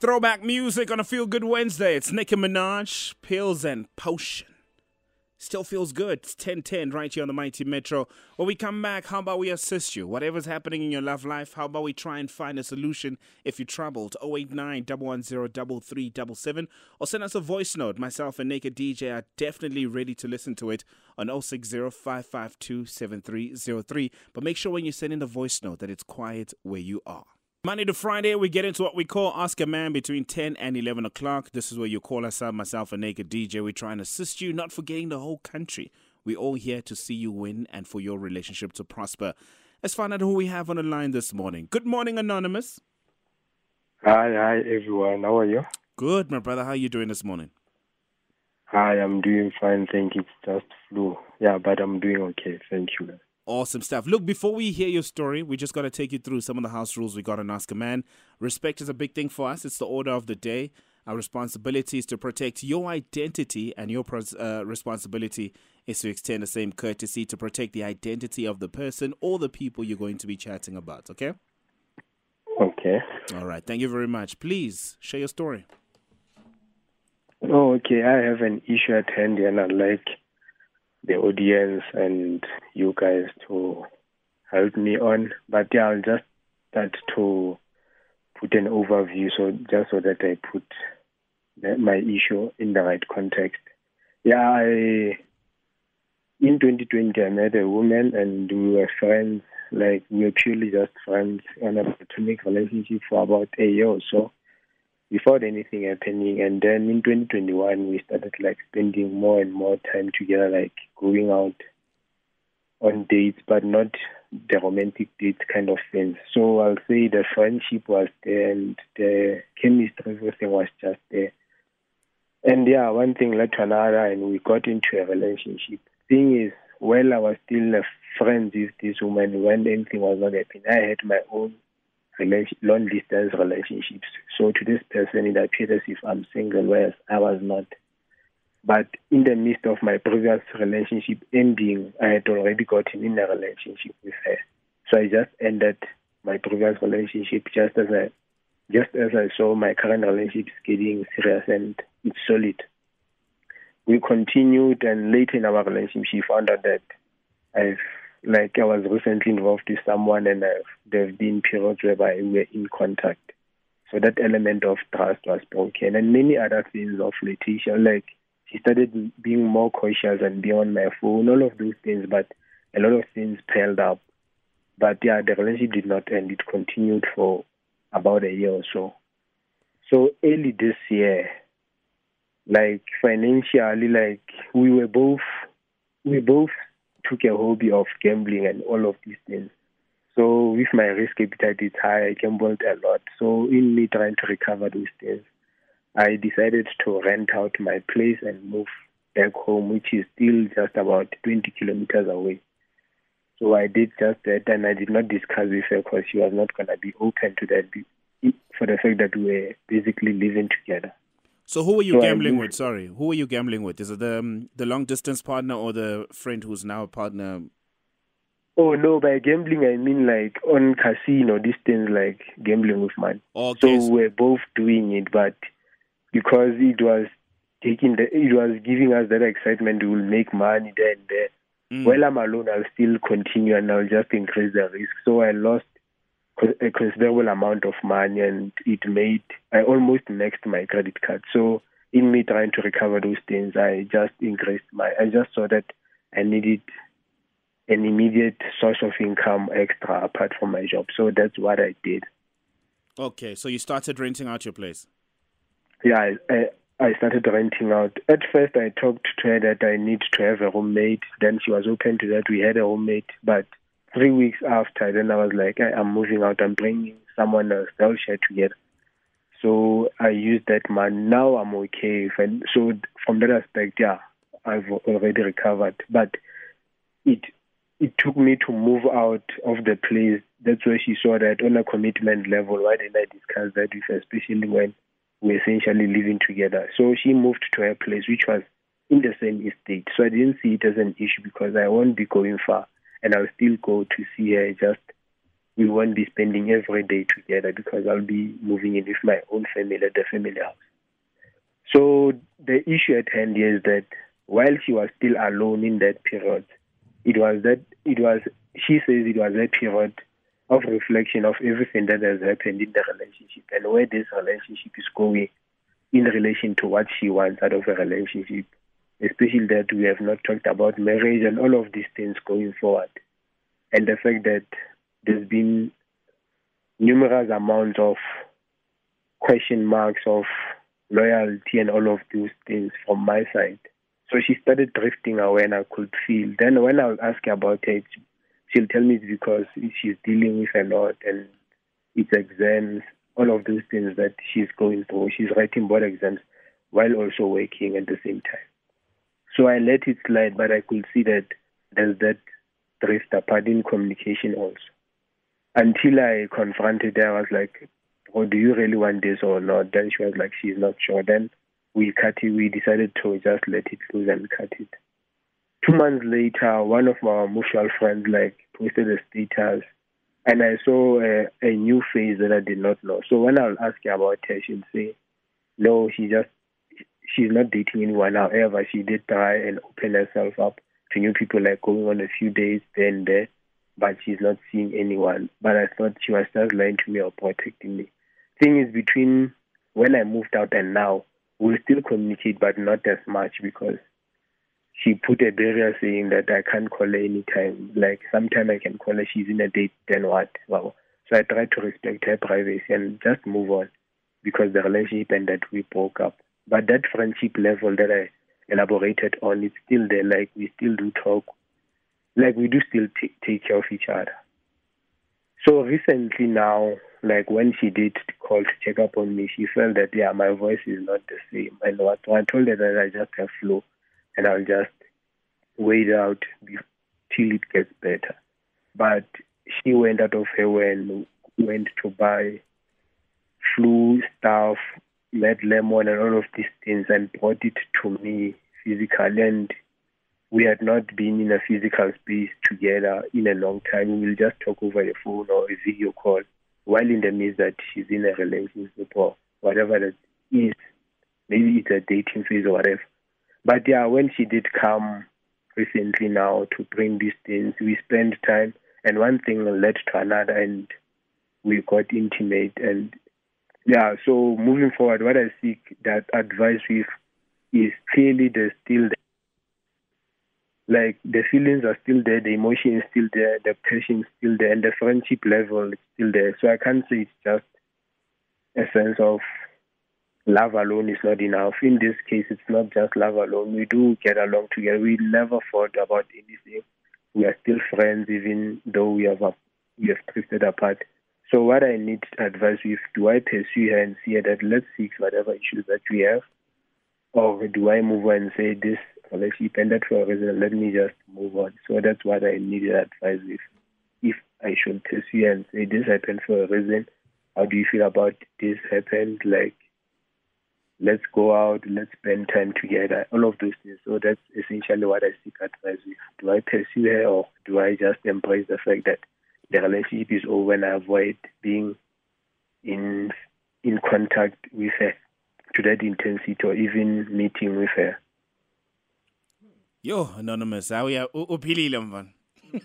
[0.00, 1.94] Throwback music on a Feel Good Wednesday.
[1.94, 4.46] It's Nicki Minaj, Pills and Potion.
[5.36, 6.20] Still feels good.
[6.20, 8.08] It's 1010 right here on the Mighty Metro.
[8.36, 10.06] When we come back, how about we assist you?
[10.06, 13.58] Whatever's happening in your love life, how about we try and find a solution if
[13.58, 14.16] you're troubled?
[14.22, 17.98] 089 110 or send us a voice note.
[17.98, 20.82] Myself and Naked DJ are definitely ready to listen to it
[21.18, 21.78] on 060
[24.32, 27.02] But make sure when you send in the voice note that it's quiet where you
[27.04, 27.26] are.
[27.62, 30.78] Monday to Friday, we get into what we call Ask a Man between 10 and
[30.78, 31.50] 11 o'clock.
[31.52, 33.62] This is where you call us up, myself and Naked DJ.
[33.62, 35.92] We try and assist you, not forgetting the whole country.
[36.24, 39.34] We're all here to see you win and for your relationship to prosper.
[39.82, 41.68] Let's find out who we have on the line this morning.
[41.70, 42.80] Good morning, Anonymous.
[44.04, 45.24] Hi, hi, everyone.
[45.24, 45.66] How are you?
[45.96, 46.64] Good, my brother.
[46.64, 47.50] How are you doing this morning?
[48.68, 49.86] Hi, I'm doing fine.
[49.92, 50.22] Thank you.
[50.22, 51.18] It's just flu.
[51.40, 52.58] Yeah, but I'm doing okay.
[52.70, 53.18] Thank you.
[53.50, 54.06] Awesome stuff.
[54.06, 56.62] Look, before we hear your story, we just got to take you through some of
[56.62, 58.04] the house rules we got on Ask a Man.
[58.38, 60.70] Respect is a big thing for us, it's the order of the day.
[61.04, 64.04] Our responsibility is to protect your identity, and your
[64.38, 65.52] uh, responsibility
[65.88, 69.48] is to extend the same courtesy to protect the identity of the person or the
[69.48, 71.32] people you're going to be chatting about, okay?
[72.60, 73.00] Okay.
[73.34, 73.66] All right.
[73.66, 74.38] Thank you very much.
[74.38, 75.66] Please share your story.
[77.42, 78.04] Oh, okay.
[78.04, 80.06] I have an issue at hand, and I'd like
[81.04, 83.84] the audience and you guys to
[84.50, 85.32] help me on.
[85.48, 86.24] But yeah, I'll just
[86.70, 87.58] start to
[88.38, 90.64] put an overview so just so that I put
[91.78, 93.60] my issue in the right context.
[94.24, 95.18] Yeah, I
[96.40, 99.42] in 2020 I met a woman and we were friends.
[99.72, 104.00] Like we were purely just friends on a platonic relationship for about a year or
[104.10, 104.32] so
[105.10, 106.40] without anything happening.
[106.40, 111.30] And then in 2021, we started like spending more and more time together, like going
[111.30, 111.56] out
[112.80, 113.94] on dates, but not
[114.32, 116.16] the romantic dates kind of things.
[116.32, 121.32] So I'll say the friendship was there and the chemistry, everything was just there.
[122.42, 125.80] And yeah, one thing led to another, and we got into a relationship.
[126.08, 127.82] Thing is, while I was still a
[128.16, 131.54] friend with this woman, when anything was not happening, I had my own
[132.18, 134.06] long distance relationships.
[134.38, 137.66] So to this person, it appeared as if I'm single, whereas I was not.
[138.64, 143.26] But in the midst of my previous relationship ending, I had already gotten in a
[143.26, 144.38] relationship with her.
[144.90, 145.78] So I just ended
[146.24, 148.10] my previous relationship just as I
[148.70, 152.62] just as I saw my current relationship getting serious and it's solid.
[153.86, 156.82] We continued and later in our relationship found out that
[157.54, 157.78] I've
[158.24, 162.16] like I was recently involved with someone and uh, I've, there have been periods whereby
[162.16, 163.32] we were in contact.
[163.90, 167.82] So that element of trust was broken and many other things of flirtation.
[167.82, 168.04] Like
[168.46, 172.30] she started being more cautious and being on my phone, all of those things, but
[172.76, 174.00] a lot of things piled up.
[174.78, 176.30] But yeah, the relationship did not end.
[176.30, 177.44] It continued for
[177.92, 178.94] about a year or so.
[179.90, 181.28] So early this year,
[182.46, 184.22] like financially, like
[184.54, 185.20] we were both,
[186.04, 186.50] we both
[187.08, 189.50] took a hobby of gambling and all of these things.
[190.16, 193.00] So with my risk appetite it's high, I gambled a lot.
[193.18, 195.22] So in me trying to recover those things,
[195.96, 198.66] I decided to rent out my place and move
[199.14, 202.40] back home, which is still just about 20 kilometers away.
[203.38, 206.32] So I did just that, and I did not discuss with her because she was
[206.32, 207.70] not going to be open to that
[208.58, 210.92] for the fact that we were basically living together.
[211.50, 212.54] So who were you so gambling with?
[212.54, 213.80] Sorry, who were you gambling with?
[213.80, 217.42] Is it the um, the long distance partner or the friend who's now a partner?
[218.56, 223.20] Oh no, by gambling I mean like on casino, distance like gambling with money.
[223.34, 223.80] Okay.
[223.80, 225.34] So we're both doing it, but
[226.12, 227.08] because it was
[227.64, 231.30] taking the, it was giving us that excitement, we will make money there and there.
[231.72, 231.84] Mm.
[231.84, 234.92] While I'm alone, I'll still continue and I'll just increase the risk.
[235.04, 235.64] So I lost
[236.42, 241.24] a considerable amount of money and it made I almost maxed my credit card.
[241.32, 241.62] So
[241.92, 244.92] in me trying to recover those things, I just increased my.
[244.98, 245.64] I just saw that
[246.16, 246.62] I needed
[247.68, 250.86] an immediate source of income extra apart from my job.
[250.96, 252.04] So that's what I did.
[252.98, 254.86] Okay, so you started renting out your place.
[255.84, 256.48] Yeah, I,
[256.78, 257.96] I started renting out.
[258.08, 261.02] At first, I talked to her that I need to have a roommate.
[261.20, 262.24] Then she was open to that.
[262.28, 263.46] We had a roommate, but
[263.94, 266.40] three weeks after, then I was like, I, am moving out.
[266.40, 267.68] I'm bringing someone else.
[267.78, 268.56] They'll share together.
[269.42, 270.96] So I used that money.
[270.96, 272.08] Now I'm okay.
[272.18, 272.72] And so
[273.04, 273.98] from that aspect, yeah,
[274.44, 275.82] I've already recovered.
[275.88, 276.14] But
[277.04, 277.20] it
[277.78, 280.20] it took me to move out of the place.
[280.44, 282.62] That's where she saw that on a commitment level.
[282.62, 284.74] Why didn't I discuss that with her, especially when
[285.22, 286.68] we're essentially living together?
[286.76, 288.42] So she moved to her place, which was
[288.90, 289.88] in the same estate.
[289.96, 292.66] So I didn't see it as an issue because I won't be going far
[293.02, 294.80] and I'll still go to see her just
[295.56, 299.44] we won't be spending every day together because I'll be moving in with my own
[299.54, 300.54] family at the family house.
[301.74, 302.12] So
[302.44, 303.86] the issue at hand is that
[304.26, 306.44] while she was still alone in that period,
[307.04, 308.20] it was that it was
[308.56, 309.94] she says it was a period
[310.48, 314.86] of reflection of everything that has happened in the relationship and where this relationship is
[314.94, 315.28] going
[315.92, 318.46] in relation to what she wants out of a relationship,
[319.02, 322.90] especially that we have not talked about marriage and all of these things going forward.
[323.72, 324.44] And the fact that
[325.04, 325.72] there's been
[326.78, 327.96] numerous amounts of
[329.20, 330.24] question marks of
[330.90, 333.58] loyalty and all of those things from my side.
[334.10, 336.34] So she started drifting away and I could feel.
[336.38, 337.84] Then when I was asking about it,
[338.48, 339.44] she'll tell me it's because
[339.80, 341.28] she's dealing with a lot and
[341.94, 342.82] it's exams,
[343.14, 345.10] all of those things that she's going through.
[345.16, 346.20] She's writing board exams
[346.70, 348.49] while also working at the same time.
[349.36, 351.26] So I let it slide, but I could see that
[351.74, 352.18] there's that
[352.84, 354.56] drift apart in communication also.
[355.54, 357.68] Until I confronted her, I was like,
[358.14, 359.72] oh, do you really want this or not?
[359.72, 361.02] Then she was like, she's not sure.
[361.02, 361.30] Then
[361.74, 362.30] we cut it.
[362.30, 364.68] We decided to just let it loose and cut it.
[365.66, 369.62] Two months later, one of my mutual friends like posted a status,
[370.26, 373.00] and I saw a, a new face that I did not know.
[373.08, 374.96] So when I'll ask her about her, she'll say,
[375.58, 376.28] "No, she just
[377.14, 378.14] she's not dating anyone.
[378.14, 380.60] However, she did try and open herself up
[380.92, 383.28] to new people, like going on a few days then there,
[383.78, 385.30] but she's not seeing anyone.
[385.40, 387.90] But I thought she was just lying to me or protecting me.
[388.40, 389.34] Thing is, between
[389.74, 391.04] when I moved out and now,
[391.38, 393.78] we'll still communicate, but not as much because
[394.72, 397.70] she put a barrier saying that I can't call her anytime.
[397.74, 400.30] Like sometime I can call her, she's in a date, then what?
[400.48, 400.74] So
[401.12, 403.68] I try to respect her privacy and just move on
[404.22, 406.16] because the relationship ended, we broke up.
[406.50, 408.10] But that friendship level that I
[408.52, 410.04] elaborated on, it's still there.
[410.04, 411.24] Like we still do talk.
[412.16, 414.12] Like we do still t- take care of each other.
[415.46, 419.74] So recently now, like when she did call to check up on me, she felt
[419.76, 421.56] that yeah, my voice is not the same.
[421.62, 423.62] And what I told her that I just have flu,
[424.16, 424.74] and I'll just
[425.56, 426.24] wait out
[427.14, 428.16] till it gets better.
[428.74, 429.06] But
[429.46, 431.06] she went out of her way and
[431.38, 432.40] went to buy
[433.54, 434.58] flu stuff,
[435.12, 438.34] med lemon, and all of these things, and brought it to me
[438.64, 439.22] physically.
[439.22, 439.52] And
[440.30, 444.00] we had not been in a physical space together in a long time.
[444.00, 446.22] We will just talk over the phone or a video call
[446.64, 449.94] while in the midst that she's in a relationship or whatever that
[450.30, 450.52] is.
[451.28, 452.82] Maybe it's a dating phase or whatever.
[453.44, 455.06] But yeah, when she did come
[455.56, 458.54] recently now to bring these things, we spent time
[458.84, 460.68] and one thing led to another and
[461.42, 462.94] we got intimate and
[463.66, 466.86] yeah, so moving forward what I seek that advice with
[467.52, 468.94] is clearly there's still there.
[470.68, 474.36] like the feelings are still there, the emotion is still there, the passion is still
[474.38, 476.36] there, and the friendship level is still there.
[476.40, 477.44] So I can't say it's just
[478.56, 479.20] a sense of
[480.26, 481.54] love alone is not enough.
[481.62, 483.54] In this case, it's not just love alone.
[483.54, 484.78] We do get along together.
[484.80, 486.62] We never fought about anything.
[487.14, 489.20] We are still friends, even though we have
[489.78, 490.84] we have drifted apart.
[491.30, 494.66] So what I need advice with, do I pursue her and see her that let's
[494.76, 496.22] fix whatever issues that we have,
[497.12, 498.78] or do I move on and say this
[499.12, 501.54] relationship ended for a reason, let me just move on.
[501.68, 503.40] So that's what I needed advice with.
[504.02, 506.86] If I should pursue and say this happened for a reason,
[507.36, 509.20] how do you feel about this happened?
[509.24, 509.56] Like
[510.80, 513.78] let's go out, let's spend time together, all of those things.
[513.84, 515.96] So that's essentially what I seek advice with.
[516.20, 519.00] Do I pursue her or do I just embrace the fact that
[519.50, 521.76] the relationship is over and I avoid being
[522.62, 523.10] in
[523.62, 524.94] in contact with her
[525.54, 527.98] to that intensity or even meeting with her?
[529.82, 531.08] Yo, anonymous, how are you?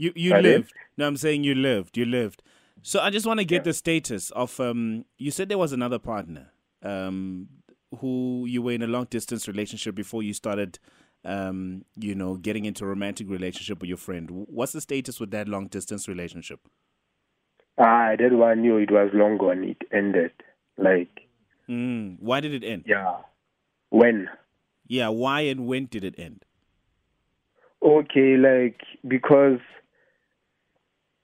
[0.00, 0.72] You you lived.
[0.96, 1.96] No, I'm saying you lived.
[1.96, 2.42] You lived.
[2.82, 3.62] So I just want to get yeah.
[3.62, 6.52] the status of um you said there was another partner
[6.82, 7.48] um,
[7.98, 10.78] who you were in a long distance relationship before you started,
[11.28, 14.30] um, you know, getting into a romantic relationship with your friend.
[14.30, 16.60] What's the status with that long distance relationship?
[17.76, 19.62] Ah, that one knew it was long gone.
[19.62, 20.32] It ended.
[20.78, 21.28] Like,
[21.68, 22.84] mm, why did it end?
[22.86, 23.18] Yeah,
[23.90, 24.28] when?
[24.86, 26.44] Yeah, why and when did it end?
[27.82, 29.60] Okay, like because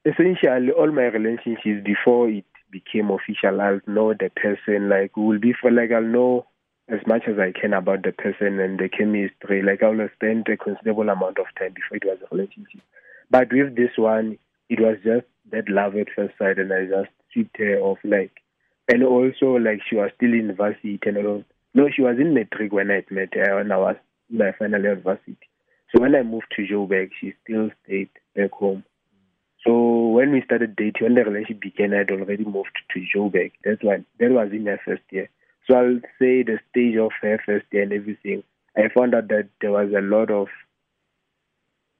[0.05, 4.91] essentially all my relationships before it became official, I'll know the person.
[4.91, 6.47] Like, will be for like I'll know
[6.89, 9.63] as much as I can about the person and the chemistry.
[9.63, 12.81] Like, I will spend a considerable amount of time before it was a relationship.
[13.31, 14.39] But with this one,
[14.69, 17.99] it was just that love at first sight, and I just swept her off.
[18.05, 18.33] Like,
[18.89, 21.45] and also like she was still in varsity and all.
[21.75, 23.97] No, she was in matric when I met her when I was
[24.31, 25.37] in my final year of varsity.
[25.95, 28.85] So when I moved to Joburg, she still stayed back home.
[29.67, 33.53] So when we started dating, when the relationship began, I'd already moved to Joburg.
[33.65, 35.29] That's why that was in my first year.
[35.67, 38.43] So I'll say the stage of her first year and everything.
[38.77, 40.49] I found out that there was a lot of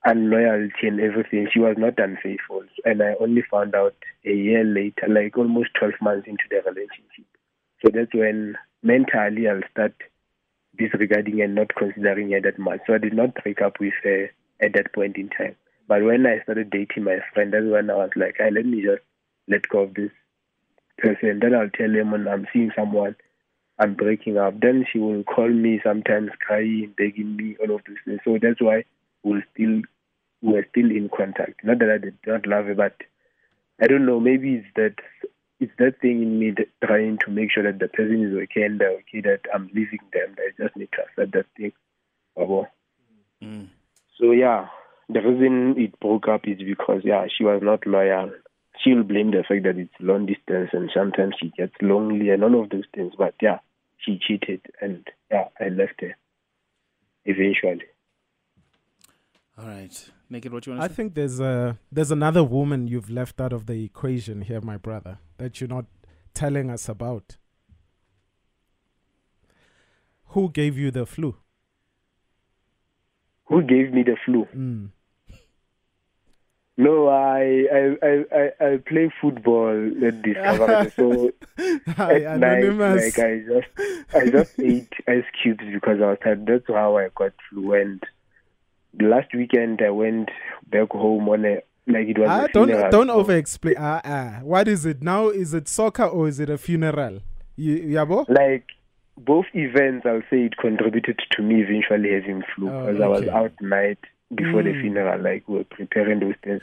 [0.05, 1.49] unloyalty and everything.
[1.53, 3.95] She was not unfaithful, and I only found out
[4.25, 7.27] a year later, like almost twelve months into the relationship.
[7.83, 9.95] So that's when mentally I'll start
[10.77, 12.81] disregarding and not considering her that much.
[12.87, 14.31] So I did not break up with her
[14.61, 15.57] at that point in time.
[15.87, 18.83] But when I started dating my friend, that's when I was like, hey, let me
[18.83, 19.03] just
[19.49, 20.11] let go of this
[20.99, 21.39] person.
[21.41, 23.17] Then I'll tell him when I'm seeing someone,
[23.79, 24.61] I'm breaking up.
[24.61, 27.97] Then she will call me sometimes crying, begging me, all of this.
[28.05, 28.21] things.
[28.25, 28.85] So that's why
[29.23, 29.83] we're still
[30.43, 31.65] we're still in contact.
[31.65, 32.97] Not that I did not love her, but
[33.81, 34.21] I don't know.
[34.21, 34.95] Maybe it's that
[35.61, 38.63] it's that thing in me that trying to make sure that the person is okay
[38.63, 40.37] and they're okay that I'm leaving them.
[40.39, 41.73] I just need to accept that thing.
[43.43, 43.69] Mm.
[44.21, 44.69] So yeah,
[45.09, 48.31] the reason it broke up is because yeah, she was not loyal.
[48.83, 52.63] She'll blame the fact that it's long distance and sometimes she gets lonely and all
[52.63, 53.13] of those things.
[53.17, 53.59] But yeah,
[53.99, 56.17] she cheated and yeah, I left her
[57.25, 57.85] eventually.
[59.57, 60.11] All right.
[60.29, 60.95] Naked, what you want to I say?
[60.95, 65.19] think there's a there's another woman you've left out of the equation here, my brother,
[65.39, 65.87] that you're not
[66.35, 67.37] telling us about.
[70.29, 71.37] Who gave you the flu?
[73.47, 74.47] Who gave me the flu?
[74.57, 74.89] Mm.
[76.77, 80.91] No, I I I I, play football at Discovery.
[80.97, 81.31] so
[81.93, 83.17] Hi, at anonymous.
[83.17, 86.47] night, like I just I just ate ice cubes because I was tired.
[86.47, 87.75] That's how I got flu.
[87.75, 88.03] And
[89.01, 90.31] last weekend I went
[90.69, 92.29] back home on a like it was.
[92.29, 93.13] Ah, don't don't so.
[93.13, 93.77] over explain.
[93.79, 95.29] Ah, ah, what is it now?
[95.29, 97.21] Is it soccer or is it a funeral?
[97.55, 98.29] You, yabo?
[98.29, 98.67] Like
[99.17, 103.05] both events, I'll say it contributed to me eventually having flu oh, because okay.
[103.05, 103.99] I was out night
[104.35, 104.73] before mm.
[104.73, 106.63] the funeral, like we are preparing those things.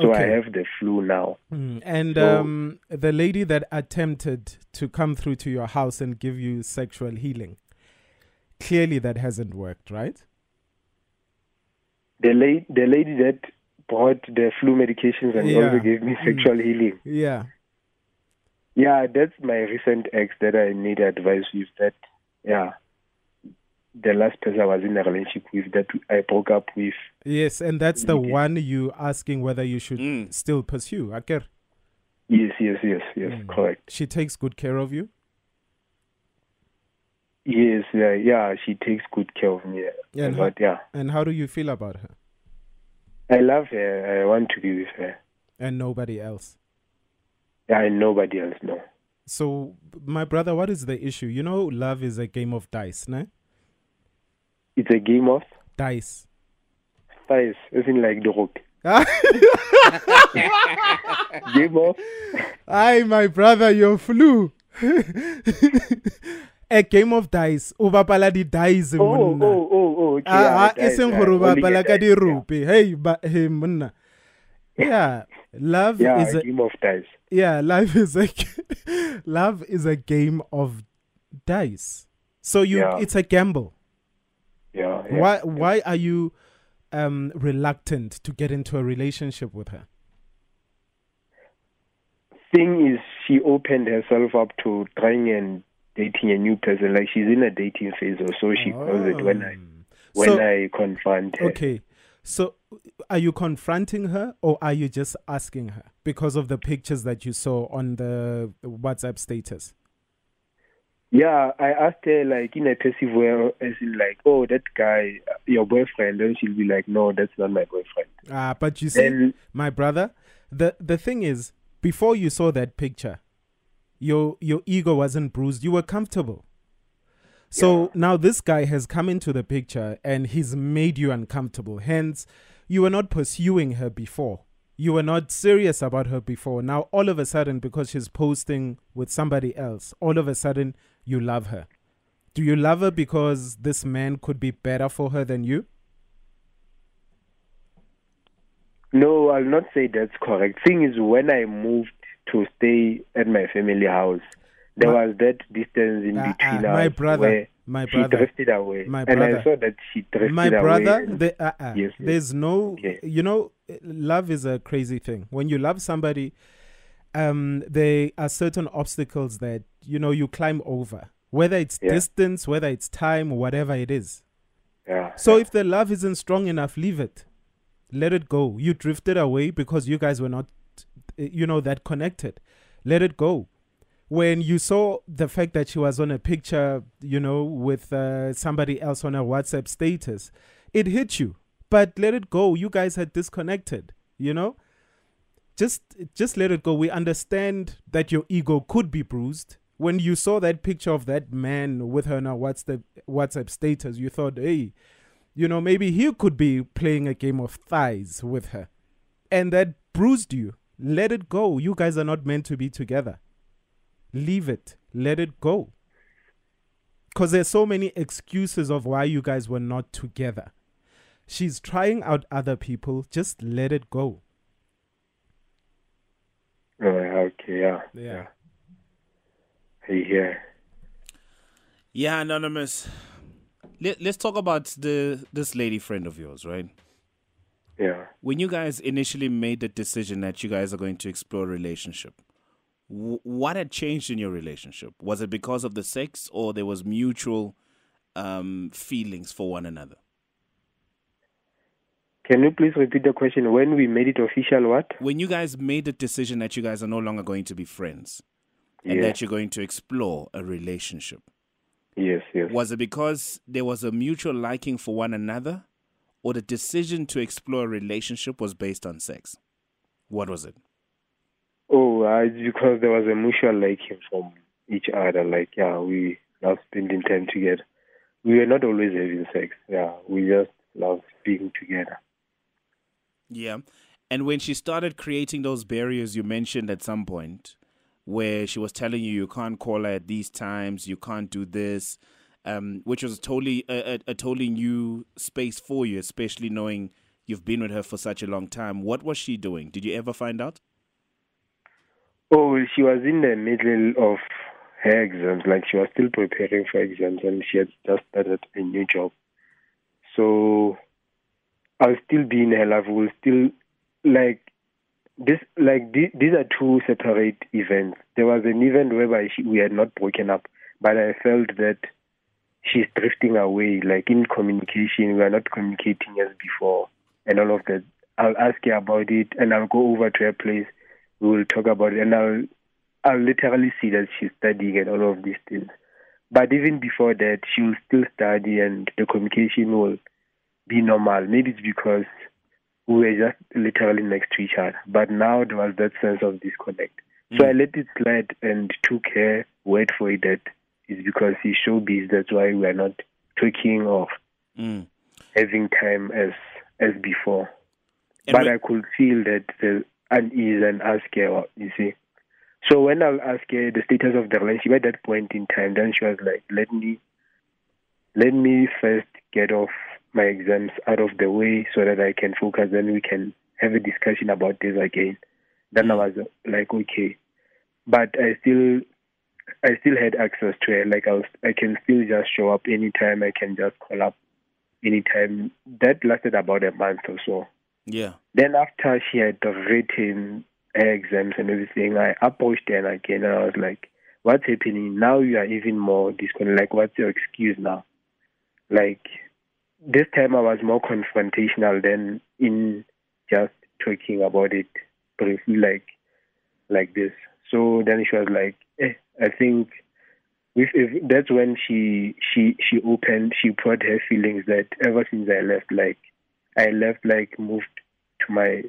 [0.00, 0.24] So okay.
[0.24, 1.38] I have the flu now.
[1.52, 1.82] Mm.
[1.84, 6.38] And so, um, the lady that attempted to come through to your house and give
[6.38, 7.58] you sexual healing,
[8.58, 10.22] clearly that hasn't worked, right?
[12.20, 13.40] The lady, the lady that
[13.88, 15.64] brought the flu medications and yeah.
[15.64, 16.64] also gave me sexual mm.
[16.64, 17.00] healing.
[17.04, 17.44] Yeah.
[18.74, 21.68] Yeah, that's my recent ex that I need advice with.
[21.78, 21.94] That,
[22.42, 22.70] yeah,
[23.94, 26.94] the last person I was in a relationship with that I broke up with.
[27.24, 30.32] Yes, and that's the one you asking whether you should mm.
[30.32, 31.44] still pursue, Aker.
[32.28, 33.48] Yes, yes, yes, yes, mm.
[33.48, 33.90] correct.
[33.90, 35.08] She takes good care of you.
[37.44, 39.84] Yes, yeah, yeah, she takes good care of me.
[40.12, 40.78] Yeah, and but how, yeah.
[40.94, 42.10] And how do you feel about her?
[43.28, 44.22] I love her.
[44.22, 45.18] I want to be with her.
[45.58, 46.56] And nobody else.
[47.68, 48.54] Yeah, and nobody else.
[48.62, 48.80] No.
[49.26, 51.26] So, my brother, what is the issue?
[51.26, 53.26] You know, love is a game of dice, no?
[54.76, 55.42] It's a game of
[55.76, 56.26] dice.
[57.28, 58.58] Dice, isn't like the rook.
[61.54, 61.96] game of.
[62.66, 64.52] Aye, my brother, you flew.
[66.72, 71.12] a game of dice o bapala di-dice monna oh, oh, oh, okay, ah, e seng
[71.12, 73.92] gore o bapala ka dirope hey ba hey monna
[74.78, 78.24] yeah love yeah, is a, a game of dice yeah life is a
[79.28, 80.80] love is a game of
[81.44, 82.08] dice
[82.40, 82.96] so you yeah.
[82.96, 83.76] it's a gamble
[84.72, 85.18] yeah, yeah.
[85.18, 86.32] Why why are you
[86.92, 89.86] um, reluctant to get into a relationship with her?
[92.54, 95.62] Thing is, she opened herself up to trying and
[95.94, 96.94] dating a new person.
[96.94, 98.86] Like she's in a dating phase, or so she oh.
[98.86, 99.24] calls it.
[99.24, 99.56] When I
[100.12, 101.46] when so, I confront her.
[101.50, 101.80] Okay,
[102.22, 102.54] so
[103.08, 107.24] are you confronting her, or are you just asking her because of the pictures that
[107.24, 109.72] you saw on the WhatsApp status?
[111.12, 113.28] Yeah, I asked her like in a passive way,
[113.60, 116.20] as in like, oh, that guy, your boyfriend.
[116.20, 118.08] Then she'll be like, no, that's not my boyfriend.
[118.30, 120.12] Ah, but you see, and, my brother,
[120.50, 121.52] the the thing is,
[121.82, 123.20] before you saw that picture,
[123.98, 125.62] your your ego wasn't bruised.
[125.62, 126.46] You were comfortable.
[127.50, 127.88] So yeah.
[127.94, 131.76] now this guy has come into the picture and he's made you uncomfortable.
[131.76, 132.26] Hence,
[132.68, 134.44] you were not pursuing her before.
[134.78, 136.62] You were not serious about her before.
[136.62, 140.74] Now, all of a sudden, because she's posting with somebody else, all of a sudden,
[141.04, 141.66] you love her.
[142.34, 145.66] Do you love her because this man could be better for her than you?
[148.92, 150.60] No, I'll not say that's correct.
[150.66, 151.92] Thing is, when I moved
[152.30, 154.20] to stay at my family house,
[154.76, 156.74] there my, was that distance in uh, between uh, us.
[156.74, 160.32] My brother, my brother, she drifted away, my brother, and I saw that she drifted
[160.32, 161.34] my brother, away.
[161.38, 162.98] My uh, uh, yes, there's no, okay.
[163.02, 165.26] you know, love is a crazy thing.
[165.30, 166.32] When you love somebody,
[167.14, 171.92] um, there are certain obstacles that you know you climb over, whether it's yeah.
[171.92, 174.22] distance, whether it's time, whatever it is.
[174.86, 175.14] Yeah.
[175.16, 175.42] So yeah.
[175.42, 177.24] if the love isn't strong enough, leave it.
[177.92, 178.56] Let it go.
[178.58, 180.46] You drifted away because you guys were not,
[181.16, 182.40] you know, that connected.
[182.84, 183.48] Let it go.
[184.08, 188.32] When you saw the fact that she was on a picture, you know, with uh,
[188.34, 190.30] somebody else on a WhatsApp status,
[190.72, 191.36] it hit you.
[191.70, 192.54] But let it go.
[192.54, 194.56] You guys had disconnected, you know?
[195.56, 195.82] Just
[196.14, 196.74] just let it go.
[196.74, 199.56] We understand that your ego could be bruised.
[199.76, 203.98] When you saw that picture of that man with her on a WhatsApp WhatsApp status,
[203.98, 204.72] you thought, hey,
[205.34, 208.68] you know, maybe he could be playing a game of thighs with her.
[209.30, 210.54] And that bruised you.
[210.78, 211.58] Let it go.
[211.58, 213.20] You guys are not meant to be together.
[214.12, 214.76] Leave it.
[214.92, 215.72] Let it go.
[217.08, 220.52] Because there's so many excuses of why you guys were not together.
[221.26, 223.06] She's trying out other people.
[223.10, 224.22] Just let it go.
[226.82, 227.80] Okay, yeah.
[227.94, 228.26] Yeah.
[229.88, 230.34] Yeah.
[231.92, 232.88] Yeah, anonymous.
[233.80, 236.68] Let, let's talk about the this lady friend of yours, right?
[237.78, 238.06] Yeah.
[238.20, 241.48] When you guys initially made the decision that you guys are going to explore a
[241.48, 242.22] relationship,
[242.88, 244.94] w- what had changed in your relationship?
[245.00, 247.56] Was it because of the sex, or there was mutual
[248.14, 249.96] um, feelings for one another?
[252.24, 253.52] Can you please repeat the question?
[253.52, 254.86] When we made it official, what?
[255.00, 257.64] When you guys made the decision that you guys are no longer going to be
[257.64, 258.22] friends,
[258.84, 259.02] and Yeah.
[259.02, 261.20] that you're going to explore a relationship.
[261.96, 262.50] Yes, yes.
[262.52, 265.64] Was it because there was a mutual liking for one another,
[266.22, 269.36] or the decision to explore a relationship was based on sex?
[270.08, 270.54] What was it?
[271.68, 274.32] Oh, uh, it's because there was a mutual liking from
[274.68, 275.24] each other.
[275.24, 277.64] Like, yeah, we love spending time together.
[278.24, 279.56] We were not always having sex.
[279.68, 281.98] Yeah, we just love being together.
[283.34, 283.58] Yeah.
[284.10, 287.56] And when she started creating those barriers you mentioned at some point,
[288.04, 291.44] where she was telling you you can't call her at these times, you can't do
[291.44, 291.98] this,
[292.44, 296.90] um, which was totally a, a, a totally new space for you, especially knowing
[297.26, 298.82] you've been with her for such a long time.
[298.82, 299.70] What was she doing?
[299.70, 300.60] Did you ever find out?
[302.30, 304.18] Oh, she was in the middle of
[304.82, 305.44] her exams.
[305.46, 309.12] Like, she was still preparing for exams, and she had just started a new job.
[310.16, 310.76] So,
[311.80, 312.84] I'll still be in her life.
[312.88, 313.50] We'll still,
[314.04, 314.40] like,
[315.18, 317.98] this, like, th- these are two separate events.
[318.16, 320.46] There was an event whereby she, we had not broken up,
[320.80, 321.78] but I felt that
[322.62, 325.16] she's drifting away, like in communication.
[325.16, 326.88] We are not communicating as before,
[327.26, 327.82] and all of that.
[328.18, 330.66] I'll ask her about it, and I'll go over to her place.
[331.20, 332.42] We will talk about it, and I'll,
[333.04, 335.68] I'll literally see that she's studying and all of these things.
[336.30, 339.98] But even before that, she will still study, and the communication will
[340.68, 341.26] be normal.
[341.26, 342.04] Maybe it's because
[342.86, 344.76] we were just literally next to each other.
[344.86, 347.00] But now there was that sense of disconnect.
[347.38, 350.40] So I let it slide and took her word for it that
[350.86, 352.10] it's because he's showbiz.
[352.10, 353.00] That's why we are not
[353.36, 354.06] talking or
[354.58, 354.86] Mm.
[355.34, 356.32] having time as
[356.78, 357.48] as before.
[358.26, 361.94] And but when- I could feel that the unease and ask her, you see.
[362.70, 365.72] So when I'll ask her the status of the relationship at that point in time,
[365.74, 367.00] then she was like, "Let me,
[368.14, 369.70] let me first get off
[370.12, 372.68] my exams out of the way so that I can focus.
[372.70, 375.16] Then we can have a discussion about this again."
[375.72, 376.12] Then I was
[376.46, 377.16] like, "Okay,"
[377.86, 378.80] but I still,
[379.64, 380.84] I still had access to her.
[380.84, 383.22] Like I was, I can still just show up anytime.
[383.22, 384.16] I can just call up
[384.84, 385.50] anytime.
[385.80, 387.46] That lasted about a month or so.
[387.86, 388.14] Yeah.
[388.34, 390.44] Then after she had written
[390.74, 393.88] her exams and everything, I approached her again and I was like,
[394.22, 395.00] What's happening?
[395.00, 396.60] Now you are even more disconnected.
[396.60, 397.84] Like, what's your excuse now?
[398.70, 399.04] Like,
[399.86, 402.84] this time I was more confrontational than in
[403.30, 403.52] just
[403.84, 404.66] talking about it
[405.18, 405.86] briefly, like,
[406.68, 407.12] like this.
[407.50, 409.70] So then she was like, eh, I think
[410.54, 415.28] with, if, that's when she she she opened, she brought her feelings that ever since
[415.28, 415.98] I left, like,
[416.56, 417.64] I left, like, moved
[418.26, 418.62] to my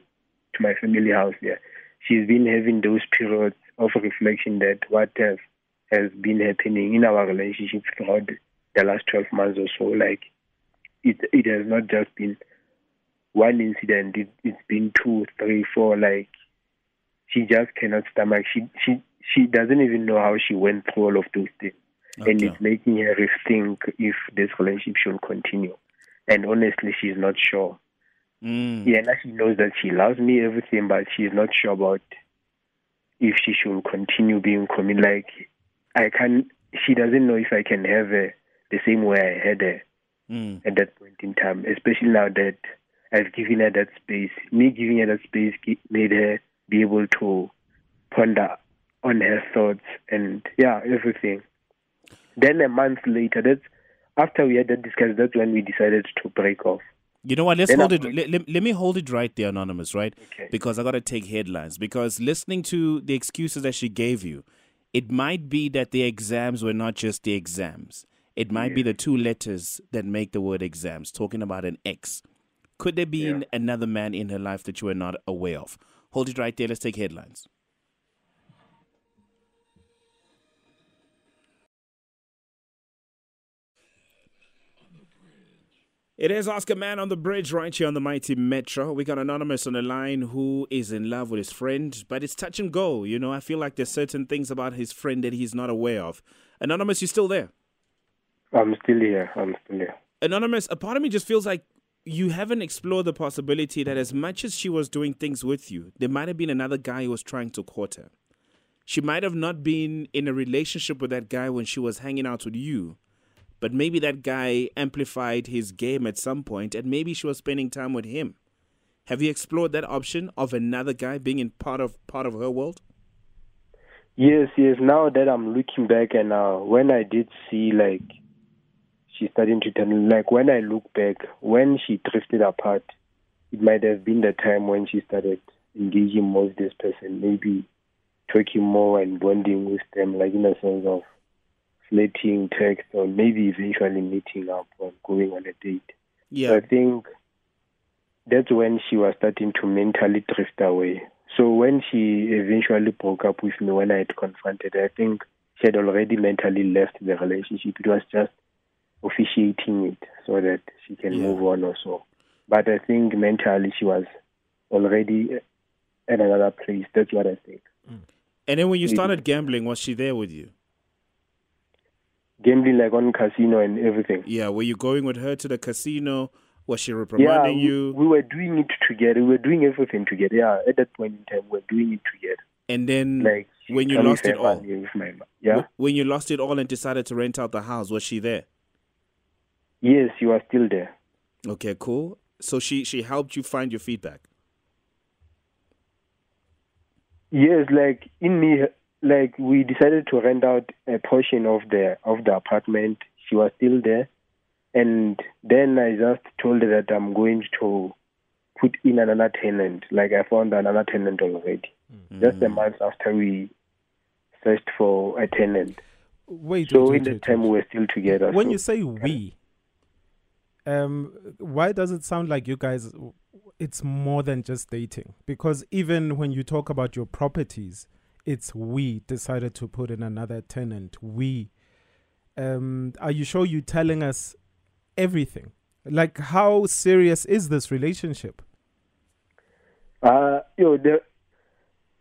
[0.53, 1.35] to my family house.
[1.41, 1.57] Yeah,
[1.99, 5.37] she's been having those periods of reflection that what has
[5.91, 8.29] has been happening in our relationship throughout
[8.75, 9.85] the last twelve months or so.
[9.85, 10.21] Like,
[11.03, 12.37] it it has not just been
[13.33, 14.15] one incident.
[14.15, 15.97] It, it's been two, three, four.
[15.97, 16.29] Like,
[17.27, 18.45] she just cannot stomach.
[18.51, 21.73] She she she doesn't even know how she went through all of those things,
[22.17, 25.77] and it's making her rethink if this relationship should continue.
[26.27, 27.77] And honestly, she's not sure.
[28.43, 28.85] Mm.
[28.85, 32.01] Yeah, now she knows that she loves me, everything, but she's not sure about
[33.19, 35.01] if she should continue being coming.
[35.01, 35.27] Like,
[35.95, 36.49] I can.
[36.85, 38.33] She doesn't know if I can have her
[38.71, 39.83] the same way I had her
[40.31, 40.65] Mm.
[40.65, 41.65] at that point in time.
[41.65, 42.57] Especially now that
[43.11, 44.31] I've given her that space.
[44.51, 45.53] Me giving her that space
[45.89, 47.49] made her be able to
[48.11, 48.57] ponder
[49.03, 51.43] on her thoughts and yeah, everything.
[52.35, 53.61] Then a month later, that's
[54.17, 55.15] after we had that discussion.
[55.17, 56.81] That's when we decided to break off.
[57.25, 57.57] You know what?
[57.57, 58.03] Let's hold it.
[58.03, 60.13] Let, let, let, me hold it right there, Anonymous, right?
[60.33, 60.49] Okay.
[60.51, 61.77] Because I got to take headlines.
[61.77, 64.43] Because listening to the excuses that she gave you,
[64.91, 68.05] it might be that the exams were not just the exams.
[68.35, 68.75] It might yeah.
[68.75, 72.23] be the two letters that make the word exams, talking about an X.
[72.79, 73.41] Could there be yeah.
[73.51, 75.77] another man in her life that you are not aware of?
[76.11, 76.67] Hold it right there.
[76.67, 77.47] Let's take headlines.
[86.15, 88.93] It is Ask a Man on the bridge right here on the mighty Metro.
[88.93, 92.35] We got Anonymous on the line who is in love with his friend, but it's
[92.35, 93.03] touch and go.
[93.03, 96.03] You know, I feel like there's certain things about his friend that he's not aware
[96.03, 96.21] of.
[96.61, 97.49] Anonymous, you still there?
[98.53, 99.31] I'm still here.
[99.35, 99.95] I'm still here.
[100.21, 101.65] Anonymous, a part of me just feels like
[102.05, 105.91] you haven't explored the possibility that as much as she was doing things with you,
[105.99, 108.09] there might have been another guy who was trying to court her.
[108.85, 112.27] She might have not been in a relationship with that guy when she was hanging
[112.27, 112.97] out with you
[113.63, 117.69] but maybe that guy amplified his game at some point and maybe she was spending
[117.69, 118.35] time with him.
[119.05, 122.51] Have you explored that option of another guy being in part of part of her
[122.51, 122.81] world?
[124.17, 124.75] Yes, yes.
[124.81, 128.03] Now that I'm looking back and uh, when I did see like
[129.17, 132.83] she's starting to turn like when I look back, when she drifted apart,
[133.51, 135.39] it might have been the time when she started
[135.75, 137.67] engaging more with this person, maybe
[138.31, 141.01] talking more and bonding with them, like in a sense of
[141.89, 145.91] flirting, text, or maybe eventually meeting up or going on a date.
[146.31, 146.49] Yeah.
[146.49, 147.07] So I think
[148.25, 151.03] that's when she was starting to mentally drift away.
[151.37, 155.23] So when she eventually broke up with me, when I had confronted her, I think
[155.59, 157.75] she had already mentally left the relationship.
[157.79, 158.31] It was just
[159.03, 161.23] officiating it so that she can yeah.
[161.23, 162.03] move on or so.
[162.47, 164.05] But I think mentally she was
[164.71, 165.29] already
[166.07, 166.85] at another place.
[166.93, 167.61] That's what I think.
[167.89, 167.99] Mm.
[168.47, 170.49] And then when you started gambling, was she there with you?
[172.43, 174.23] gambling like on casino and everything.
[174.27, 176.31] Yeah, were you going with her to the casino?
[176.67, 177.93] Was she reprimanding yeah, you?
[177.95, 179.21] We were doing it together.
[179.21, 180.35] We were doing everything together.
[180.35, 182.41] Yeah, at that point in time, we were doing it together.
[182.69, 184.63] And then, like when you lost it all,
[184.95, 185.63] my, yeah.
[185.75, 188.43] When you lost it all and decided to rent out the house, was she there?
[189.83, 190.95] Yes, you are still there.
[191.45, 192.17] Okay, cool.
[192.39, 194.21] So she she helped you find your feedback.
[197.31, 198.61] Yes, like in me
[199.01, 202.99] like we decided to rent out a portion of the of the apartment.
[203.27, 204.07] She was still there,
[204.73, 207.93] and then I just told her that I'm going to
[208.57, 209.83] put in another tenant.
[209.91, 212.21] Like I found another tenant already, mm-hmm.
[212.21, 213.49] just a month after we
[214.45, 215.81] searched for a tenant.
[216.27, 218.31] Wait, so wait, in wait, the time we're still together.
[218.31, 218.51] When so.
[218.51, 219.35] you say we,
[220.65, 222.93] um, why does it sound like you guys?
[223.59, 227.87] It's more than just dating because even when you talk about your properties,
[228.25, 231.01] it's we decided to put in another tenant.
[231.01, 231.49] We.
[232.35, 234.35] Um, are you sure you're telling us
[234.97, 235.51] everything?
[235.85, 238.41] Like, how serious is this relationship?
[240.01, 241.01] Uh, yo, the